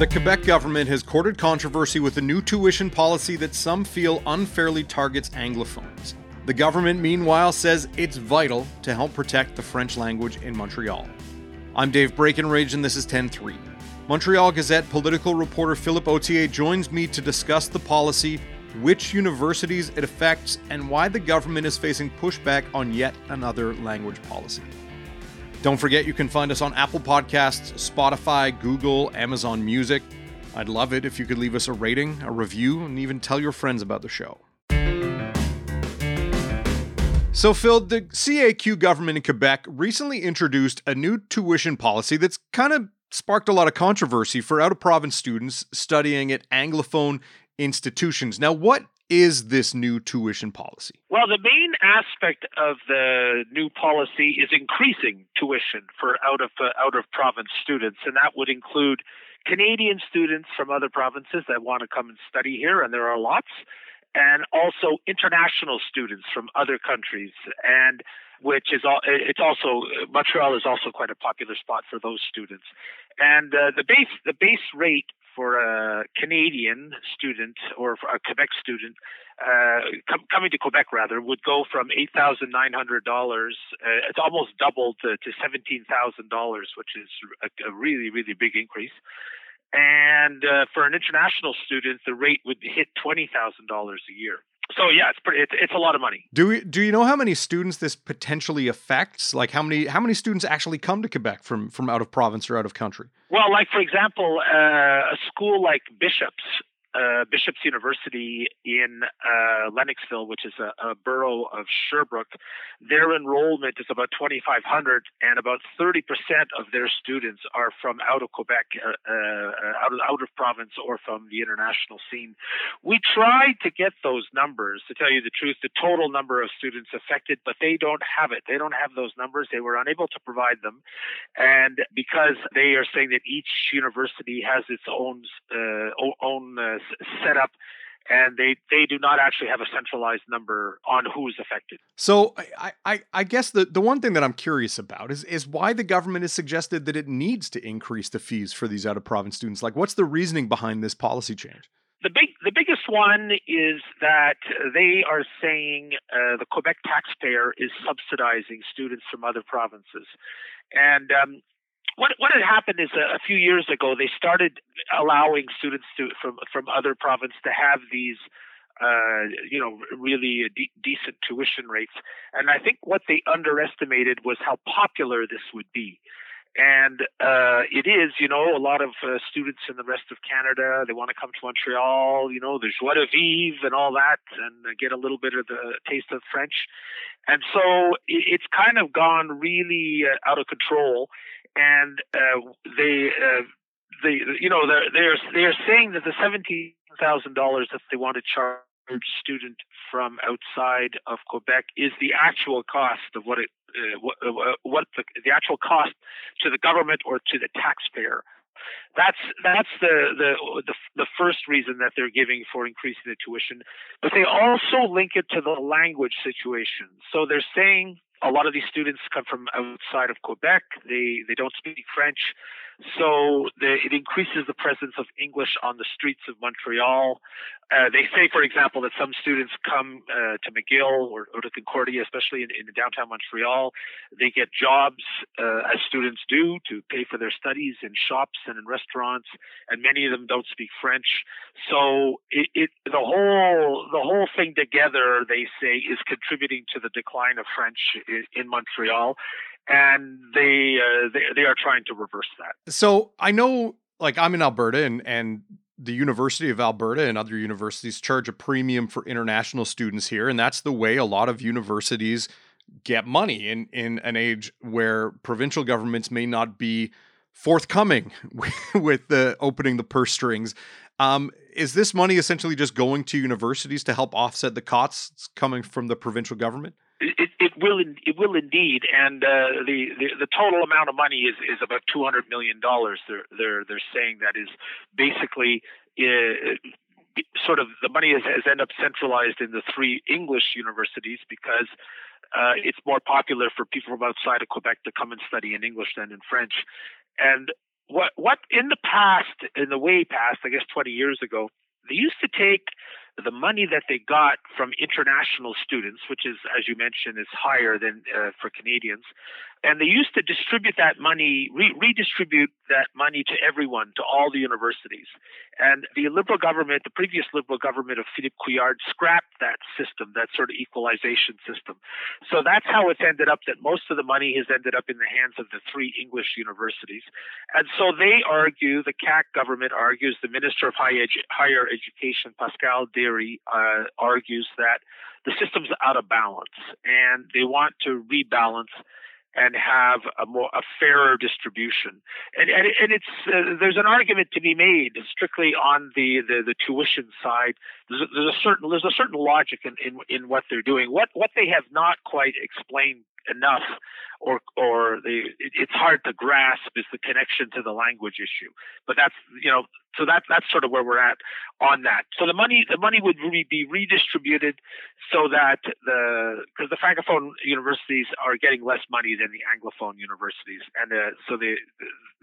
[0.00, 4.82] The Quebec government has courted controversy with a new tuition policy that some feel unfairly
[4.82, 6.14] targets Anglophones.
[6.46, 11.06] The government, meanwhile, says it's vital to help protect the French language in Montreal.
[11.76, 13.54] I'm Dave Breakenridge, and this is 10 3.
[14.08, 18.40] Montreal Gazette political reporter Philip Authier joins me to discuss the policy,
[18.80, 24.20] which universities it affects, and why the government is facing pushback on yet another language
[24.22, 24.62] policy.
[25.62, 30.02] Don't forget you can find us on Apple Podcasts, Spotify, Google, Amazon Music.
[30.56, 33.38] I'd love it if you could leave us a rating, a review, and even tell
[33.38, 34.40] your friends about the show.
[37.32, 42.72] So, Phil, the CAQ government in Quebec recently introduced a new tuition policy that's kind
[42.72, 47.20] of sparked a lot of controversy for out of province students studying at Anglophone
[47.58, 48.40] institutions.
[48.40, 50.94] Now, what is this new tuition policy?
[51.10, 56.70] Well, the main aspect of the new policy is increasing tuition for out of uh,
[56.78, 59.00] out of province students, and that would include
[59.44, 63.18] Canadian students from other provinces that want to come and study here, and there are
[63.18, 63.50] lots,
[64.14, 67.32] and also international students from other countries,
[67.66, 68.02] and
[68.42, 72.64] which is all, it's also Montreal is also quite a popular spot for those students,
[73.18, 78.94] and uh, the base the base rate for a Canadian student or a Quebec student
[79.40, 83.56] uh, com- coming to Quebec rather would go from eight thousand nine hundred dollars.
[83.80, 87.08] Uh, it's almost doubled to, to seventeen thousand dollars, which is
[87.40, 88.92] a, a, really really big increase.
[89.72, 94.44] And uh, for an international student, the rate would hit twenty thousand dollars a year.
[94.76, 95.42] So yeah, it's pretty.
[95.42, 96.24] It's, it's a lot of money.
[96.32, 99.34] Do we, do you know how many students this potentially affects?
[99.34, 102.48] Like how many how many students actually come to Quebec from from out of province
[102.50, 103.08] or out of country?
[103.30, 106.44] Well, like for example, uh, a school like Bishops
[106.94, 112.34] uh, Bishop's University in uh, Lennoxville, which is a, a, borough of Sherbrooke,
[112.80, 116.02] their enrollment is about 2,500, and about 30%
[116.58, 119.52] of their students are from out of Quebec, uh, uh,
[119.84, 122.34] out, of, out of province, or from the international scene.
[122.82, 126.50] We tried to get those numbers, to tell you the truth, the total number of
[126.58, 128.42] students affected, but they don't have it.
[128.48, 129.48] They don't have those numbers.
[129.52, 130.82] They were unable to provide them.
[131.36, 135.22] And because they are saying that each university has its own,
[135.54, 136.58] uh, own
[137.24, 137.50] set up
[138.10, 141.78] and they they do not actually have a centralized number on who's affected.
[141.96, 145.46] So I, I, I guess the, the one thing that I'm curious about is is
[145.46, 148.96] why the government has suggested that it needs to increase the fees for these out
[148.96, 149.62] of province students.
[149.62, 151.70] Like what's the reasoning behind this policy change?
[152.02, 154.40] The big the biggest one is that
[154.74, 160.06] they are saying uh, the Quebec taxpayer is subsidizing students from other provinces.
[160.72, 161.42] And um,
[161.96, 164.60] what what had happened is a, a, few years ago they started
[164.98, 168.16] allowing students to from from other provinces to have these
[168.80, 171.94] uh, you know really de- decent tuition rates.
[172.32, 176.00] And i think what they underestimated was how popular this would be.
[176.56, 180.18] And uh, it is, you know, a lot of uh, students in the rest of
[180.28, 183.92] Canada, they want to come to Montreal, you know, the joie de vivre and all
[183.92, 186.66] that, and get a little bit of the taste of French.
[187.28, 191.08] And so it's kind of gone really uh, out of control
[191.56, 192.40] and uh,
[192.76, 193.42] they uh,
[194.02, 198.16] they you know they're they're they're saying that the seventeen thousand dollars that they want
[198.16, 198.60] to charge
[199.20, 199.56] student
[199.90, 204.84] from outside of Quebec is the actual cost of what it uh, what, uh, what
[204.96, 205.92] the, the actual cost
[206.42, 208.22] to the government or to the taxpayer.
[208.96, 213.62] That's that's the, the the the first reason that they're giving for increasing the tuition,
[214.02, 216.88] but they also link it to the language situation.
[217.12, 220.62] So they're saying a lot of these students come from outside of Quebec.
[220.88, 222.34] They they don't speak French.
[222.98, 227.20] So the, it increases the presence of English on the streets of Montreal.
[227.70, 231.50] Uh, they say, for example, that some students come uh, to McGill or, or, to
[231.50, 233.70] Concordia, especially in, in downtown Montreal.
[234.18, 235.04] They get jobs,
[235.38, 239.28] uh, as students do, to pay for their studies in shops and in restaurants,
[239.68, 241.22] and many of them don't speak French.
[241.70, 246.90] So it, it the whole the whole thing together, they say, is contributing to the
[246.90, 249.14] decline of French in, in Montreal
[249.70, 252.72] and they, uh, they they are trying to reverse that.
[252.72, 255.42] So I know, like I'm in Alberta, and and
[255.78, 260.38] the University of Alberta and other universities charge a premium for international students here, and
[260.38, 262.28] that's the way a lot of universities
[262.84, 266.92] get money in in an age where provincial governments may not be
[267.32, 268.12] forthcoming
[268.74, 270.54] with the opening the purse strings.
[270.98, 275.62] Um, is this money essentially just going to universities to help offset the costs coming
[275.62, 276.74] from the provincial government?
[277.00, 281.24] It, it will it will indeed, and uh, the, the, the total amount of money
[281.24, 283.00] is, is about two hundred million dollars.
[283.08, 284.48] They're they're they're saying that is
[284.94, 285.62] basically
[285.96, 286.60] uh,
[287.44, 291.68] sort of the money has, has ended up centralized in the three English universities because
[292.36, 295.64] uh, it's more popular for people from outside of Quebec to come and study in
[295.64, 296.52] English than in French.
[297.18, 297.50] And
[297.88, 301.50] what what in the past, in the way past, I guess 20 years ago,
[301.88, 302.70] they used to take
[303.20, 307.78] the money that they got from international students, which is, as you mentioned, is higher
[307.78, 309.04] than uh, for Canadians,
[309.62, 314.32] and they used to distribute that money, re- redistribute that money to everyone, to all
[314.32, 315.04] the universities.
[315.60, 320.32] And the Liberal government, the previous Liberal government of Philippe Couillard, scrapped that system, that
[320.32, 321.76] sort of equalization system.
[322.32, 324.96] So that's how it's ended up that most of the money has ended up in
[324.96, 327.04] the hands of the three English universities.
[327.52, 332.32] And so they argue, the CAQ government argues, the Minister of High Edu- Higher Education,
[332.40, 334.80] Pascale Déry, uh, argues that
[335.24, 338.72] the system's out of balance and they want to rebalance
[339.34, 342.02] and have a more a fairer distribution.
[342.36, 346.42] And and, and it's uh, there's an argument to be made strictly on the the,
[346.44, 347.54] the tuition side.
[347.88, 350.90] There's a, there's a certain there's a certain logic in, in in what they're doing.
[350.90, 353.62] What what they have not quite explained enough
[354.20, 358.52] or or the it, it's hard to grasp is the connection to the language issue.
[358.86, 359.64] But that's you know
[359.98, 361.18] so that that's sort of where we're at
[361.60, 362.04] on that.
[362.18, 364.56] So the money the money would be redistributed
[365.12, 370.62] so that the because the francophone universities are getting less money than the anglophone universities.
[370.80, 371.56] And uh, so they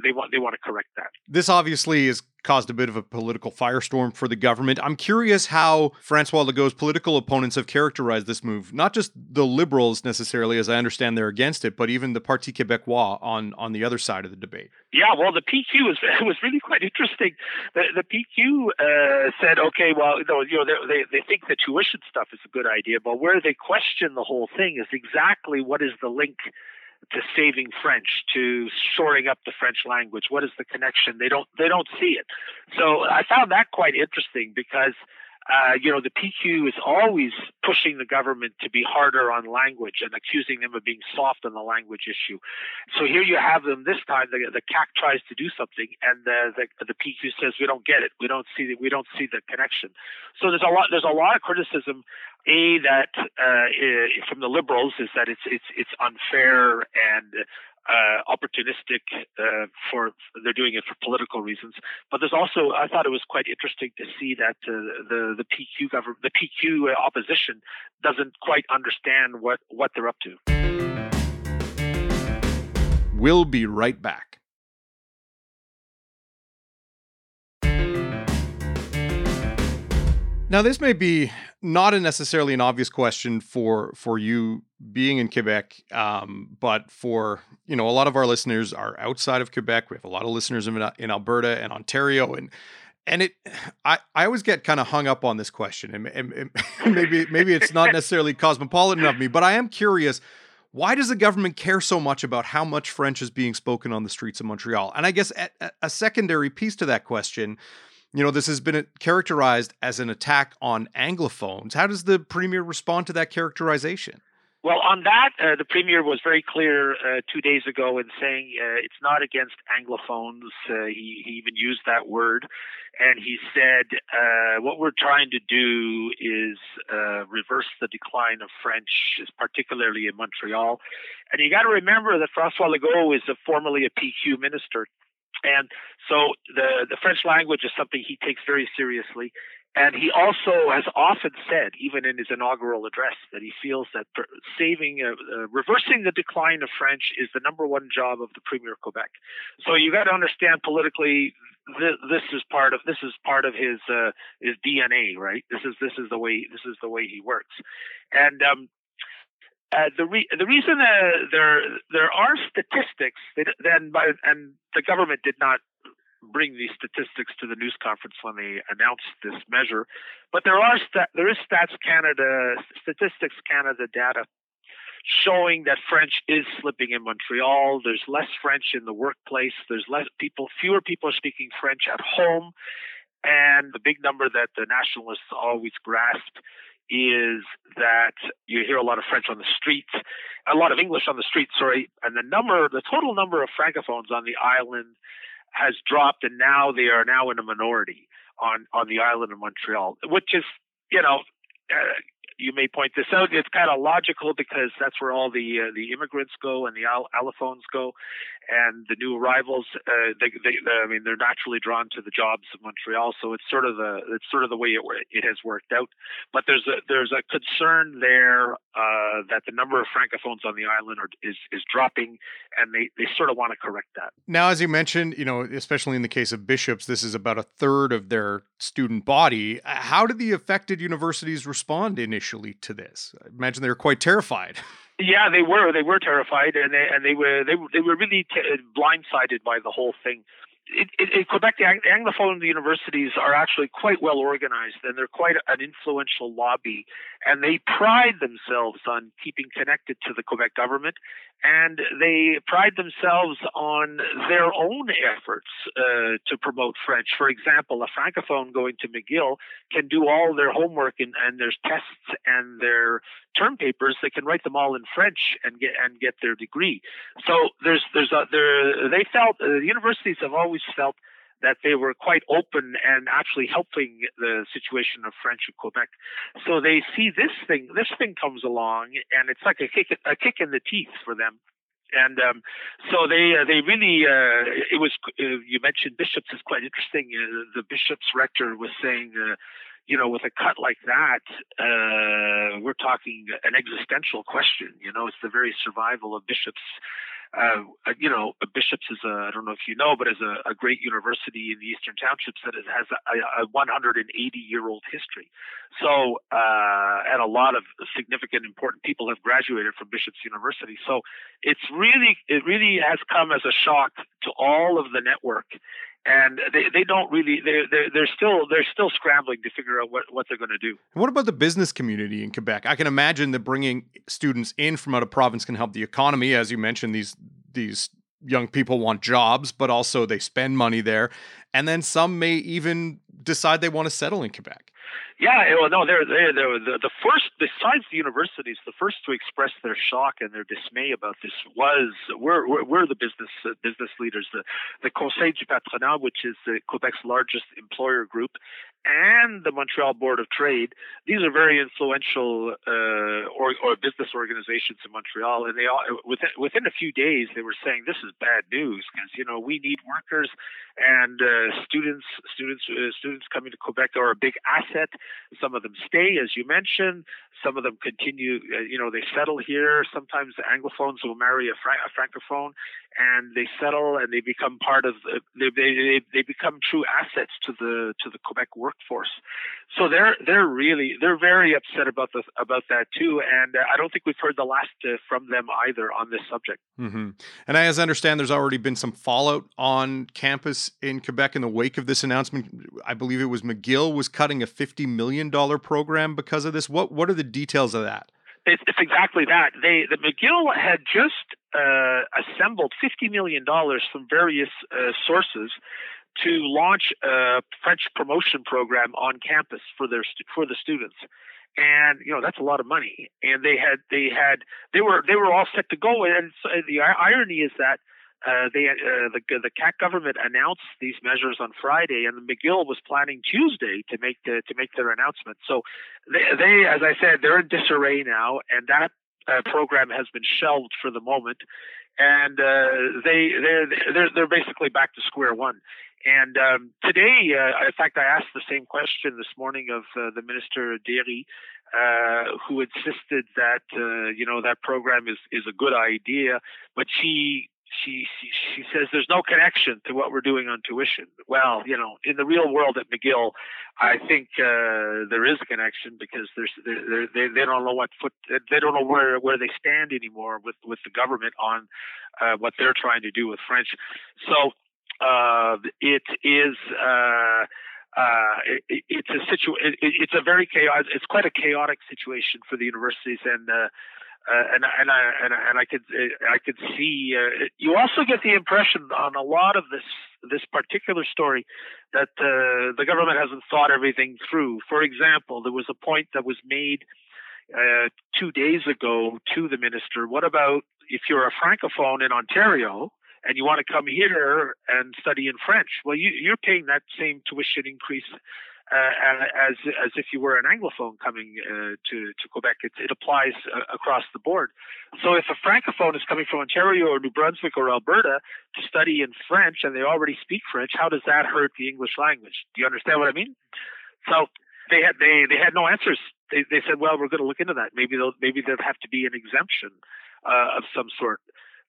[0.04, 1.10] they want they want to correct that.
[1.28, 4.80] This obviously has caused a bit of a political firestorm for the government.
[4.82, 8.74] I'm curious how francois legault's political opponents have characterized this move.
[8.74, 12.51] Not just the liberals necessarily as i understand they're against it but even the Parti
[12.51, 14.69] Québécois on on the other side of the debate.
[14.94, 17.36] Yeah, well, the PQ was was really quite interesting.
[17.74, 22.30] The, the PQ uh, said, okay, well, you know, they they think the tuition stuff
[22.34, 25.92] is a good idea, but where they question the whole thing is exactly what is
[26.01, 26.38] the link
[27.12, 30.25] to saving French, to shoring up the French language.
[30.30, 31.18] What is the connection?
[31.19, 32.25] They don't they don't see it.
[32.78, 34.94] So I found that quite interesting because
[35.48, 37.32] uh, you know, the PQ is always
[37.64, 41.54] pushing the government to be harder on language and accusing them of being soft on
[41.54, 42.40] the language issue.
[43.00, 44.28] So here you have them this time.
[44.32, 47.86] The, the CAQ tries to do something, and the, the, the PQ says we don't
[47.86, 48.12] get it.
[48.20, 49.90] We don't see the, we don't see the connection.
[50.42, 52.04] So there's a lot there's a lot of criticism.
[52.48, 53.68] A that uh,
[54.30, 57.44] from the liberals is that it's it's it's unfair and
[57.89, 59.01] uh, opportunistic
[59.39, 60.12] uh, for
[60.44, 61.74] they're doing it for political reasons.
[62.12, 65.45] But there's also I thought it was quite interesting to see that uh, the the
[65.45, 67.62] PQ government the PQ opposition
[68.04, 70.36] doesn't quite understand what what they're up to.
[73.13, 74.37] We'll be right back.
[80.50, 81.30] Now, this may be
[81.62, 84.64] not a necessarily an obvious question for for you
[84.94, 89.42] being in Quebec, um, but for you know a lot of our listeners are outside
[89.42, 89.90] of Quebec.
[89.90, 92.50] We have a lot of listeners in, in Alberta and Ontario, and
[93.06, 93.34] and it
[93.84, 96.52] I, I always get kind of hung up on this question, and, and, and
[96.96, 100.22] maybe maybe it's not necessarily cosmopolitan of me, but I am curious.
[100.72, 104.04] Why does the government care so much about how much French is being spoken on
[104.04, 104.94] the streets of Montreal?
[104.96, 107.58] And I guess a, a secondary piece to that question
[108.13, 111.74] you know, this has been characterized as an attack on Anglophones.
[111.74, 114.21] How does the premier respond to that characterization?
[114.63, 118.51] Well, on that, uh, the premier was very clear uh, two days ago in saying
[118.59, 120.51] uh, it's not against Anglophones.
[120.69, 122.48] Uh, he, he, even used that word.
[123.00, 126.57] And he said, uh, what we're trying to do is
[126.92, 130.81] uh, reverse the decline of French, particularly in Montreal.
[131.31, 134.88] And you got to remember that Francois Legault is a, formerly a PQ minister
[135.44, 135.69] and
[136.10, 139.31] so the, the French language is something he takes very seriously.
[139.78, 144.07] And he also has often said, even in his inaugural address, that he feels that
[144.57, 148.42] saving, uh, uh, reversing the decline of French is the number one job of the
[148.44, 149.12] Premier of Quebec.
[149.66, 151.35] So you got to understand politically,
[151.78, 155.45] th- this is part of this is part of his uh, his DNA, right?
[155.52, 157.54] This is this is the way this is the way he works.
[158.12, 158.69] And um,
[159.71, 165.19] uh, the re- the reason uh, there there are statistics then by and the government
[165.24, 165.59] did not
[166.33, 169.86] bring these statistics to the news conference when they announced this measure,
[170.31, 174.24] but there are sta- there is Stats Canada Statistics Canada data
[175.04, 177.81] showing that French is slipping in Montreal.
[177.83, 179.56] There's less French in the workplace.
[179.69, 182.52] There's less people, fewer people speaking French at home,
[183.24, 186.44] and the big number that the nationalists always grasp
[186.90, 187.44] is
[187.76, 188.14] that
[188.48, 189.92] you hear a lot of French on the streets,
[190.52, 193.50] a lot of English on the streets, sorry, and the number, the total number of
[193.60, 194.96] francophones on the island
[195.52, 198.08] has dropped, and now they are now in a minority
[198.40, 200.44] on on the island of Montreal, which is,
[200.92, 201.20] you know,
[201.72, 201.98] uh,
[202.38, 203.34] you may point this out.
[203.34, 206.84] It's kind of logical because that's where all the uh, the immigrants go and the
[206.86, 207.94] allophones go,
[208.49, 212.44] and the new arrivals, uh, they, they, I mean, they're naturally drawn to the jobs
[212.54, 213.13] of Montreal.
[213.21, 215.89] So it's sort of the it's sort of the way it, it has worked out.
[216.31, 220.66] But there's a there's a concern there uh, that the number of francophones on the
[220.66, 222.18] island are, is is dropping,
[222.57, 224.13] and they they sort of want to correct that.
[224.27, 227.37] Now, as you mentioned, you know, especially in the case of bishops, this is about
[227.37, 229.59] a third of their student body.
[229.63, 233.13] How did the affected universities respond initially to this?
[233.23, 234.57] I imagine they were quite terrified.
[234.99, 235.71] Yeah, they were.
[235.71, 238.42] They were terrified, and they and they were they they were really t-
[238.75, 240.23] blindsided by the whole thing
[240.75, 245.61] in, in, Quebec, the Anglophone universities are actually quite well organized and they're quite an
[245.61, 246.85] influential lobby.
[247.25, 250.95] And they pride themselves on keeping connected to the Quebec government
[251.44, 257.08] and they pride themselves on their own efforts uh, to promote French.
[257.18, 259.38] For example, a francophone going to McGill
[259.72, 263.02] can do all their homework and, and their tests and their
[263.38, 263.98] term papers.
[264.02, 266.82] They can write them all in French and get and get their degree.
[267.26, 270.96] So there's there's a, there they felt uh, the universities have always felt
[271.42, 275.90] that they were quite open and actually helping the situation of French in Quebec.
[276.46, 280.16] So they see this thing, this thing comes along, and it's like a kick, a
[280.16, 281.40] kick in the teeth for them.
[281.96, 282.44] And um,
[282.92, 287.16] so they uh, they really uh, it was uh, you mentioned bishops is quite interesting.
[287.16, 289.40] Uh, the bishop's rector was saying uh,
[289.88, 291.24] you know, with a cut like that,
[291.56, 294.76] uh, we're talking an existential question.
[294.84, 296.62] You know, it's the very survival of bishops
[297.34, 297.64] uh,
[298.00, 300.54] you know, Bishops is a, I don't know if you know, but is a, a
[300.56, 305.30] great university in the Eastern Townships that has a, a 180 year old history.
[305.81, 307.64] So, uh, and a lot of
[307.96, 310.78] significant, important people have graduated from Bishops University.
[310.88, 311.02] So
[311.44, 313.92] it's really, it really has come as a shock
[314.24, 315.46] to all of the network
[316.07, 319.92] and they, they don't really they're, they're, they're still they're still scrambling to figure out
[319.92, 322.66] what, what they're going to do what about the business community in quebec?
[322.66, 326.33] I can imagine that bringing students in from out of province can help the economy.
[326.33, 327.16] As you mentioned these
[327.52, 327.90] these
[328.26, 331.09] young people want jobs but also they spend money there.
[331.54, 334.71] And then some may even decide they want to settle in quebec
[335.20, 339.12] yeah, well, no, they're, they're, they're the, the first, besides the universities, the first to
[339.12, 343.58] express their shock and their dismay about this was we're, we're, we're the business uh,
[343.64, 344.44] business leaders, the,
[344.84, 348.38] the Conseil du Patronat, which is uh, Quebec's largest employer group,
[348.86, 350.74] and the Montreal Board of Trade.
[351.06, 356.30] These are very influential uh, or, or business organizations in Montreal, and they all within
[356.38, 359.58] within a few days they were saying this is bad news because you know we
[359.60, 360.30] need workers
[360.78, 364.77] and uh, students students uh, students coming to Quebec are a big asset
[365.42, 367.06] some of them stay, as you mentioned.
[367.44, 369.84] Some of them continue, uh, you know, they settle here.
[369.94, 372.52] Sometimes the Anglophones will marry a, Fra- a Francophone
[372.97, 375.21] and they settle and they become part of, the,
[375.56, 379.09] they, they, they become true assets to the, to the Quebec workforce.
[379.77, 383.21] So they're, they're really, they're very upset about the, about that too.
[383.21, 386.59] And I don't think we've heard the last uh, from them either on this subject.
[386.80, 387.09] Mm-hmm.
[387.47, 391.47] And as I understand, there's already been some fallout on campus in Quebec in the
[391.47, 392.69] wake of this announcement.
[392.85, 396.69] I believe it was McGill was cutting a $50 million program because of this.
[396.69, 398.11] What, what are the details of that?
[398.47, 399.51] It's, it's exactly that.
[399.61, 405.52] They the McGill had just uh, assembled fifty million dollars from various uh, sources
[406.23, 410.95] to launch a French promotion program on campus for their for the students.
[411.57, 413.09] And you know that's a lot of money.
[413.23, 416.06] And they had they had they were they were all set to go.
[416.06, 416.31] And
[416.68, 417.80] the irony is that
[418.26, 422.78] uh, they uh, the the CAQ government announced these measures on Friday, and McGill was
[422.85, 425.37] planning Tuesday to make the, to make their announcement.
[425.47, 425.61] So
[426.11, 428.90] they, they, as I said, they're in disarray now, and that
[429.28, 431.38] uh, program has been shelved for the moment,
[432.00, 435.60] and uh, they they're, they're they're basically back to square one.
[436.06, 440.12] And um, today, uh, in fact, I asked the same question this morning of uh,
[440.16, 441.26] the minister Déry,
[441.76, 446.40] uh, who insisted that uh, you know that program is is a good idea,
[446.76, 447.50] but she
[447.83, 448.06] she,
[448.56, 451.06] she says there's no connection to what we're doing on tuition.
[451.28, 453.31] Well, you know, in the real world at McGill,
[453.80, 457.90] I think uh, there is a connection because there's they they they don't know what
[458.02, 461.68] foot they don't know where where they stand anymore with with the government on
[462.21, 463.68] uh, what they're trying to do with French.
[464.28, 464.52] So
[465.06, 466.56] uh, it is.
[466.74, 467.45] Uh,
[467.95, 468.38] uh,
[468.69, 472.56] it, it's a situ- it, it's a very chaotic, it's quite a chaotic situation for
[472.56, 473.69] the universities and, uh,
[474.28, 475.84] uh, and and I and, and I could
[476.30, 477.16] I could see.
[477.16, 479.88] Uh, you also get the impression on a lot of this
[480.30, 481.46] this particular story
[481.94, 484.60] that uh, the government hasn't thought everything through.
[484.68, 486.84] For example, there was a point that was made
[487.56, 487.88] uh,
[488.19, 490.07] two days ago to the minister.
[490.07, 492.92] What about if you're a francophone in Ontario?
[493.24, 495.68] And you want to come here and study in French?
[495.84, 498.07] Well, you, you're paying that same tuition increase
[498.71, 499.56] uh, as
[499.86, 502.57] as if you were an anglophone coming uh, to to Quebec.
[502.64, 504.52] It, it applies uh, across the board.
[505.04, 508.19] So if a francophone is coming from Ontario or New Brunswick or Alberta
[508.56, 511.95] to study in French and they already speak French, how does that hurt the English
[511.97, 512.45] language?
[512.56, 513.36] Do you understand what I mean?
[514.10, 514.28] So
[514.69, 516.00] they had they they had no answers.
[516.32, 517.71] They they said, well, we're going to look into that.
[517.74, 519.71] Maybe they'll maybe there'll have to be an exemption
[520.28, 521.21] uh, of some sort.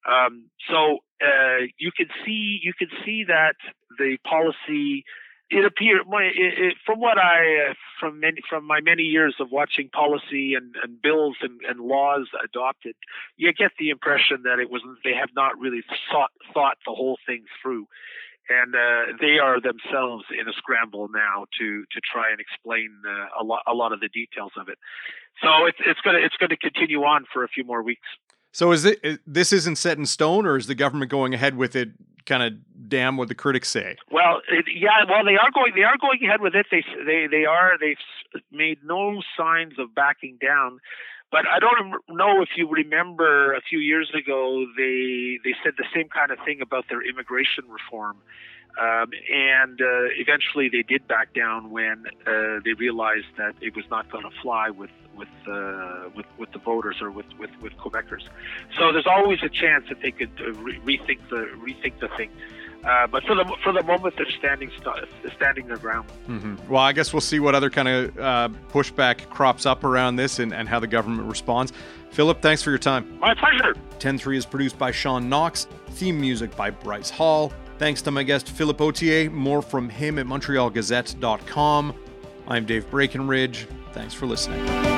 [0.06, 3.56] Um, so uh, you can see you can see that
[3.98, 5.04] the policy
[5.50, 9.50] it appeared it, it, from what I uh, from many from my many years of
[9.50, 12.94] watching policy and, and bills and, and, laws adopted,
[13.36, 17.18] you get the impression that it wasn't they have not really thought thought the whole
[17.26, 17.86] thing through,
[18.50, 23.40] and uh, they are themselves in a scramble now to to try and explain uh,
[23.40, 24.78] a lot a lot of the details of it.
[25.42, 28.06] So it's it's gonna it's going to continue on for a few more weeks.
[28.52, 31.74] So is it this isn't set in stone, or is the government going ahead with
[31.74, 31.90] it?
[32.26, 32.52] Kind of
[32.88, 33.96] damn what the critics say.
[34.10, 34.40] Well,
[34.74, 36.66] yeah, well they are going they are going ahead with it.
[36.70, 40.80] They they they are they've made no signs of backing down.
[41.30, 45.84] But I don't know if you remember a few years ago they they said the
[45.94, 48.16] same kind of thing about their immigration reform.
[48.80, 53.84] Um, and uh, eventually they did back down when uh, they realized that it was
[53.90, 57.72] not going to fly with with, uh, with with the voters or with, with, with
[57.76, 58.28] Quebecers.
[58.78, 62.30] So there's always a chance that they could uh, re- rethink the rethink the thing.
[62.84, 66.08] Uh, but for the for the moment, they're standing st- standing their ground.
[66.28, 66.72] Mm-hmm.
[66.72, 70.38] Well, I guess we'll see what other kind of uh, pushback crops up around this
[70.38, 71.72] and, and how the government responds.
[72.10, 73.18] Philip, thanks for your time.
[73.18, 73.74] My pleasure.
[73.98, 75.66] 10-3 is produced by Sean Knox.
[75.90, 77.52] Theme music by Bryce Hall.
[77.78, 79.30] Thanks to my guest Philip Authier.
[79.30, 81.94] More from him at MontrealGazette.com.
[82.46, 83.66] I'm Dave Breakenridge.
[83.92, 84.97] Thanks for listening.